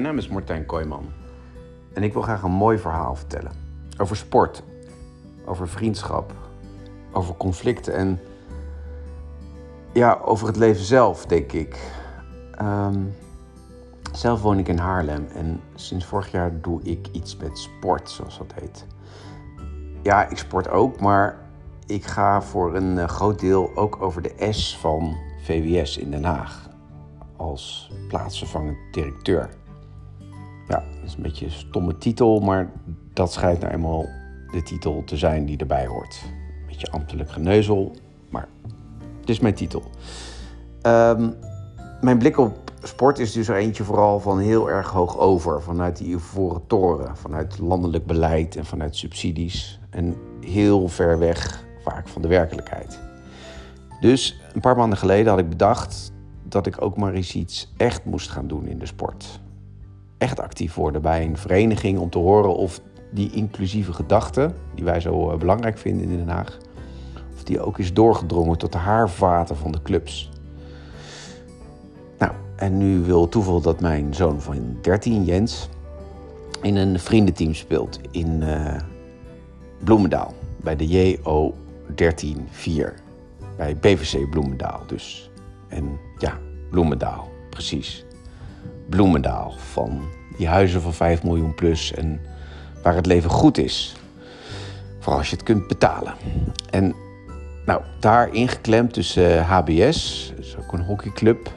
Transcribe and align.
naam 0.00 0.18
is 0.18 0.28
Martijn 0.28 0.66
Kooijman. 0.66 1.06
En 1.92 2.02
ik 2.02 2.12
wil 2.12 2.22
graag 2.22 2.42
een 2.42 2.50
mooi 2.50 2.78
verhaal 2.78 3.14
vertellen. 3.14 3.52
Over 3.98 4.16
sport, 4.16 4.62
over 5.44 5.68
vriendschap, 5.68 6.32
over 7.12 7.34
conflicten 7.34 7.94
en 7.94 8.20
ja, 9.92 10.20
over 10.24 10.46
het 10.46 10.56
leven 10.56 10.84
zelf, 10.84 11.26
denk 11.26 11.52
ik. 11.52 11.90
Ehm, 12.54 13.00
zelf 14.12 14.42
woon 14.42 14.58
ik 14.58 14.68
in 14.68 14.78
Haarlem 14.78 15.26
en 15.34 15.60
sinds 15.74 16.04
vorig 16.04 16.30
jaar 16.30 16.60
doe 16.60 16.82
ik 16.82 17.08
iets 17.12 17.36
met 17.36 17.58
sport, 17.58 18.10
zoals 18.10 18.38
dat 18.38 18.52
heet. 18.60 18.86
Ja, 20.02 20.28
ik 20.28 20.38
sport 20.38 20.68
ook, 20.68 21.00
maar 21.00 21.38
ik 21.86 22.04
ga 22.04 22.42
voor 22.42 22.74
een 22.74 22.98
eh, 22.98 23.08
groot 23.08 23.40
deel 23.40 23.70
ook 23.74 24.02
over 24.02 24.22
de 24.22 24.52
S 24.52 24.76
van 24.78 25.16
VWS 25.44 25.96
in 25.96 26.10
Den 26.10 26.24
Haag 26.24 26.71
als 27.42 27.90
plaatsvervangend 28.08 28.76
directeur. 28.90 29.50
Ja, 30.68 30.84
dat 31.00 31.04
is 31.04 31.14
een 31.14 31.22
beetje 31.22 31.44
een 31.44 31.52
stomme 31.52 31.98
titel, 31.98 32.40
maar 32.40 32.70
dat 33.12 33.32
schijnt 33.32 33.60
nou 33.60 33.72
eenmaal 33.72 34.06
de 34.52 34.62
titel 34.62 35.02
te 35.04 35.16
zijn 35.16 35.44
die 35.44 35.56
erbij 35.56 35.86
hoort. 35.86 36.22
Een 36.24 36.66
beetje 36.66 36.90
ambtelijk 36.90 37.30
geneuzel, 37.30 37.96
maar 38.30 38.48
het 39.20 39.28
is 39.28 39.40
mijn 39.40 39.54
titel. 39.54 39.82
Ehm, 40.82 41.30
mijn 42.00 42.18
blik 42.18 42.38
op 42.38 42.70
sport 42.82 43.18
is 43.18 43.32
dus 43.32 43.48
er 43.48 43.56
eentje 43.56 43.84
vooral 43.84 44.20
van 44.20 44.38
heel 44.38 44.70
erg 44.70 44.90
hoog 44.90 45.18
over. 45.18 45.62
Vanuit 45.62 45.96
die 45.96 46.14
ivoren 46.14 46.66
toren, 46.66 47.16
vanuit 47.16 47.58
landelijk 47.58 48.06
beleid 48.06 48.56
en 48.56 48.64
vanuit 48.64 48.96
subsidies. 48.96 49.80
En 49.90 50.16
heel 50.40 50.88
ver 50.88 51.18
weg 51.18 51.64
vaak 51.84 52.08
van 52.08 52.22
de 52.22 52.28
werkelijkheid. 52.28 53.00
Dus 54.00 54.40
een 54.54 54.60
paar 54.60 54.76
maanden 54.76 54.98
geleden 54.98 55.30
had 55.30 55.38
ik 55.38 55.48
bedacht 55.48 56.12
dat 56.52 56.66
ik 56.66 56.82
ook 56.82 56.96
maar 56.96 57.12
eens 57.12 57.34
iets 57.34 57.72
echt 57.76 58.04
moest 58.04 58.30
gaan 58.30 58.46
doen 58.46 58.66
in 58.66 58.78
de 58.78 58.86
sport. 58.86 59.40
Echt 60.18 60.40
actief 60.40 60.74
worden 60.74 61.02
bij 61.02 61.24
een 61.24 61.36
vereniging 61.36 61.98
om 61.98 62.10
te 62.10 62.18
horen 62.18 62.56
of 62.56 62.80
die 63.10 63.30
inclusieve 63.30 63.92
gedachte, 63.92 64.52
die 64.74 64.84
wij 64.84 65.00
zo 65.00 65.30
eh, 65.30 65.38
belangrijk 65.38 65.78
vinden 65.78 66.08
in 66.08 66.16
Den 66.16 66.28
Haag, 66.28 66.58
of 67.34 67.44
die 67.44 67.60
ook 67.60 67.78
is 67.78 67.92
doorgedrongen 67.92 68.58
tot 68.58 68.72
de 68.72 68.78
haarvaten 68.78 69.56
van 69.56 69.72
de 69.72 69.82
clubs. 69.82 70.30
Nou, 72.18 72.32
en 72.56 72.78
nu 72.78 73.00
wil 73.00 73.28
toeval 73.28 73.60
dat 73.60 73.80
mijn 73.80 74.14
zoon 74.14 74.40
van 74.40 74.76
13, 74.80 75.24
Jens, 75.24 75.68
in 76.62 76.76
een 76.76 76.98
vriendenteam 77.00 77.54
speelt 77.54 78.00
in 78.10 78.40
uh, 78.42 78.76
Bloemendaal 79.84 80.34
bij 80.56 80.76
de 80.76 80.86
JO 80.86 81.54
13-4 81.90 81.94
bij 83.56 83.76
BVC 83.76 84.30
Bloemendaal 84.30 84.82
dus. 84.86 85.31
En 85.72 85.98
ja, 86.18 86.38
Bloemendaal, 86.70 87.28
precies. 87.50 88.04
Bloemendaal 88.88 89.54
van 89.56 90.02
die 90.36 90.48
huizen 90.48 90.80
van 90.80 90.94
5 90.94 91.22
miljoen 91.22 91.54
plus 91.54 91.94
en 91.94 92.20
waar 92.82 92.94
het 92.94 93.06
leven 93.06 93.30
goed 93.30 93.58
is. 93.58 93.96
Vooral 94.98 95.18
als 95.18 95.30
je 95.30 95.36
het 95.36 95.44
kunt 95.44 95.66
betalen. 95.66 96.14
En 96.70 96.94
nou, 97.66 97.82
daar 98.00 98.34
ingeklemd 98.34 98.92
tussen 98.92 99.44
HBS, 99.44 100.32
dat 100.36 100.44
is 100.44 100.56
ook 100.56 100.72
een 100.72 100.84
hockeyclub, 100.84 101.50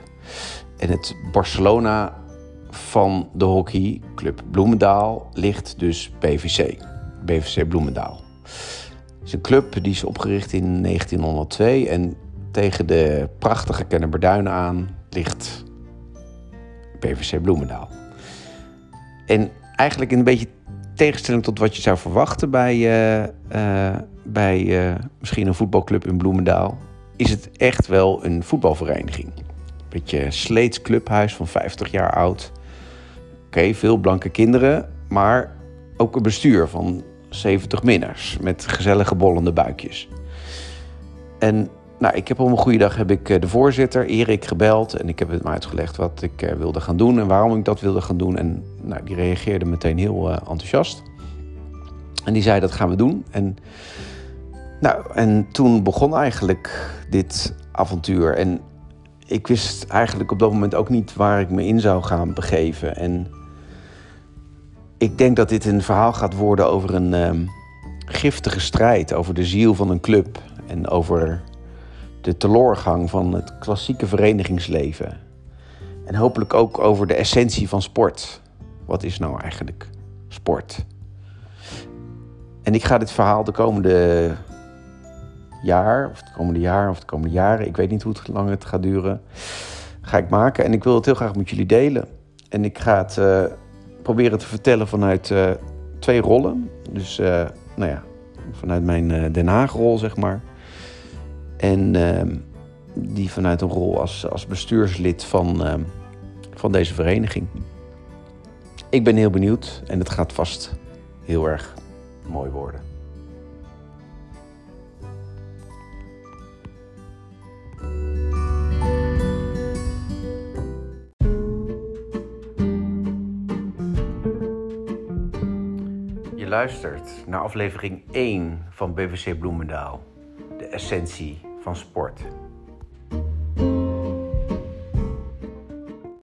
en 0.78 0.90
het 0.90 1.16
Barcelona 1.32 2.14
van 2.70 3.30
de 3.34 3.46
hockeyclub 3.46 4.44
Bloemendaal 4.52 5.30
ligt 5.34 5.80
dus 5.80 6.12
BVC. 6.20 6.78
BVC 7.26 7.68
Bloemendaal. 7.68 8.22
Het 8.44 9.24
is 9.24 9.34
een 9.34 9.42
club 9.42 9.84
die 9.84 9.92
is 9.92 10.04
opgericht 10.04 10.54
in 10.54 10.82
1902 10.84 11.90
en 11.90 12.16
tegen 12.56 12.88
de 12.88 13.30
prachtige 13.40 13.84
Kennemerduinen 13.84 14.52
aan 14.52 14.96
ligt 15.10 15.64
PVC 17.00 17.42
Bloemendaal. 17.42 17.90
En 19.26 19.52
eigenlijk 19.76 20.12
een 20.12 20.24
beetje 20.24 20.48
tegenstelling 20.94 21.44
tot 21.44 21.60
wat 21.60 21.76
je 21.76 21.82
zou 21.82 21.98
verwachten 21.98 22.50
bij, 22.50 22.76
uh, 22.76 23.24
uh, 23.56 23.96
bij 24.24 24.62
uh, 24.62 24.96
misschien 25.20 25.48
een 25.48 25.54
voetbalclub 25.54 26.08
in 26.08 26.18
Bloemendaal, 26.18 26.78
is 27.16 27.30
het 27.30 27.52
echt 27.58 27.88
wel 27.88 28.26
een 28.26 28.44
voetbalvereniging. 28.44 29.32
Beetje 29.90 30.32
Sleets 30.32 30.82
clubhuis 30.82 31.36
van 31.36 31.48
50 31.48 31.92
jaar 31.92 32.14
oud. 32.14 32.52
Oké, 33.46 33.74
veel 33.74 33.98
blanke 33.98 34.30
kinderen, 34.30 34.90
maar 35.10 35.56
ook 35.98 36.16
een 36.16 36.24
bestuur 36.24 36.68
van 36.68 37.04
70 37.30 37.84
minners 37.84 38.38
met 38.42 38.68
gezellige 38.68 39.16
bollende 39.16 39.54
buikjes. 39.54 40.08
En 41.40 41.70
nou, 42.06 42.18
ik 42.18 42.28
heb 42.28 42.40
op 42.40 42.50
een 42.50 42.58
goede 42.58 42.78
dag 42.78 42.96
heb 42.96 43.12
ik 43.12 43.42
de 43.42 43.48
voorzitter, 43.48 44.06
Erik, 44.06 44.46
gebeld. 44.46 44.94
En 44.94 45.10
ik 45.10 45.20
heb 45.20 45.30
hem 45.30 45.48
uitgelegd 45.48 45.96
wat 45.96 46.22
ik 46.22 46.54
wilde 46.58 46.82
gaan 46.82 46.98
doen 46.98 47.20
en 47.20 47.28
waarom 47.28 47.58
ik 47.58 47.66
dat 47.66 47.80
wilde 47.80 48.02
gaan 48.02 48.18
doen. 48.18 48.38
En 48.38 48.64
nou, 48.82 49.04
die 49.04 49.16
reageerde 49.16 49.66
meteen 49.66 49.98
heel 49.98 50.30
uh, 50.30 50.38
enthousiast. 50.38 51.02
En 52.26 52.34
die 52.34 52.42
zei, 52.42 52.60
dat 52.60 52.72
gaan 52.72 52.90
we 52.90 52.96
doen. 52.96 53.26
En, 53.32 53.58
nou, 54.80 55.04
en 55.14 55.48
toen 55.52 55.84
begon 55.84 56.16
eigenlijk 56.16 56.92
dit 57.10 57.54
avontuur. 57.72 58.36
En 58.36 58.60
ik 59.28 59.48
wist 59.48 59.84
eigenlijk 59.84 60.32
op 60.32 60.40
dat 60.40 60.52
moment 60.52 60.76
ook 60.76 60.90
niet 60.90 61.14
waar 61.14 61.40
ik 61.40 61.50
me 61.50 61.66
in 61.66 61.80
zou 61.80 62.04
gaan 62.04 62.34
begeven. 62.34 62.96
En 62.96 63.28
ik 64.98 65.18
denk 65.18 65.36
dat 65.36 65.50
dit 65.50 65.66
een 65.66 65.82
verhaal 65.82 66.14
gaat 66.14 66.36
worden 66.36 66.68
over 66.68 66.94
een 66.94 67.14
uh, 67.14 67.48
giftige 68.06 68.60
strijd. 68.60 69.14
Over 69.14 69.34
de 69.34 69.46
ziel 69.46 69.74
van 69.74 69.90
een 69.90 70.02
club. 70.02 70.40
En 70.68 70.88
over 70.88 71.42
de 72.26 72.38
teloorgang 72.38 73.10
van 73.10 73.34
het 73.34 73.58
klassieke 73.58 74.08
verenigingsleven. 74.08 75.18
En 76.06 76.16
hopelijk 76.16 76.54
ook 76.54 76.80
over 76.80 77.08
de 77.08 77.14
essentie 77.14 77.70
van 77.70 77.82
sport. 77.82 78.42
Wat 78.86 79.04
is 79.04 79.20
nou 79.20 79.42
eigenlijk 79.42 79.90
sport? 80.28 80.86
En 82.64 82.74
ik 82.74 82.84
ga 82.84 82.98
dit 82.98 83.12
verhaal 83.12 83.44
de 83.44 83.52
komende 83.52 84.32
jaar, 85.64 86.10
of 86.10 86.20
het 86.20 86.32
komende 86.32 86.60
jaar, 86.60 86.90
of 86.90 87.00
de 87.00 87.06
komende 87.06 87.34
jaren, 87.34 87.68
ik 87.68 87.78
weet 87.78 87.90
niet 87.90 88.04
hoe 88.04 88.14
lang 88.32 88.50
het 88.50 88.66
gaat 88.66 88.84
duren, 88.84 89.22
ga 90.02 90.18
ik 90.18 90.30
maken. 90.30 90.66
En 90.66 90.74
ik 90.74 90.84
wil 90.84 90.96
het 90.96 91.06
heel 91.06 91.16
graag 91.16 91.36
met 91.36 91.50
jullie 91.50 91.66
delen. 91.66 92.08
En 92.50 92.66
ik 92.66 92.80
ga 92.80 92.98
het 92.98 93.18
uh, 93.18 93.44
proberen 94.02 94.38
te 94.38 94.48
vertellen 94.48 94.88
vanuit 94.88 95.30
uh, 95.30 95.50
twee 96.00 96.22
rollen. 96.22 96.70
Dus, 96.92 97.20
uh, 97.20 97.46
nou 97.76 97.92
ja, 97.92 98.04
vanuit 98.52 98.84
mijn 98.84 99.32
Den 99.32 99.48
Haag-rol, 99.48 99.98
zeg 99.98 100.16
maar. 100.18 100.42
En 101.58 101.96
ehm, 101.96 102.36
die 102.94 103.32
vanuit 103.32 103.62
een 103.62 103.70
rol 103.70 104.00
als, 104.00 104.30
als 104.30 104.46
bestuurslid 104.46 105.24
van, 105.24 105.66
ehm, 105.66 105.82
van 106.54 106.72
deze 106.72 106.94
vereniging. 106.94 107.48
Ik 108.90 109.04
ben 109.04 109.16
heel 109.16 109.30
benieuwd 109.30 109.84
en 109.88 110.00
het 110.00 110.10
gaat 110.10 110.34
vast 110.34 110.76
heel 111.24 111.50
erg 111.50 111.74
mooi 112.28 112.52
worden. 112.52 112.82
Je 126.36 126.48
luistert 126.48 127.24
naar 127.28 127.42
aflevering 127.42 128.04
1 128.12 128.66
van 128.70 128.94
BVC 128.94 129.40
Bloemendaal, 129.40 130.04
essentie 130.72 131.42
van 131.60 131.76
sport. 131.76 132.22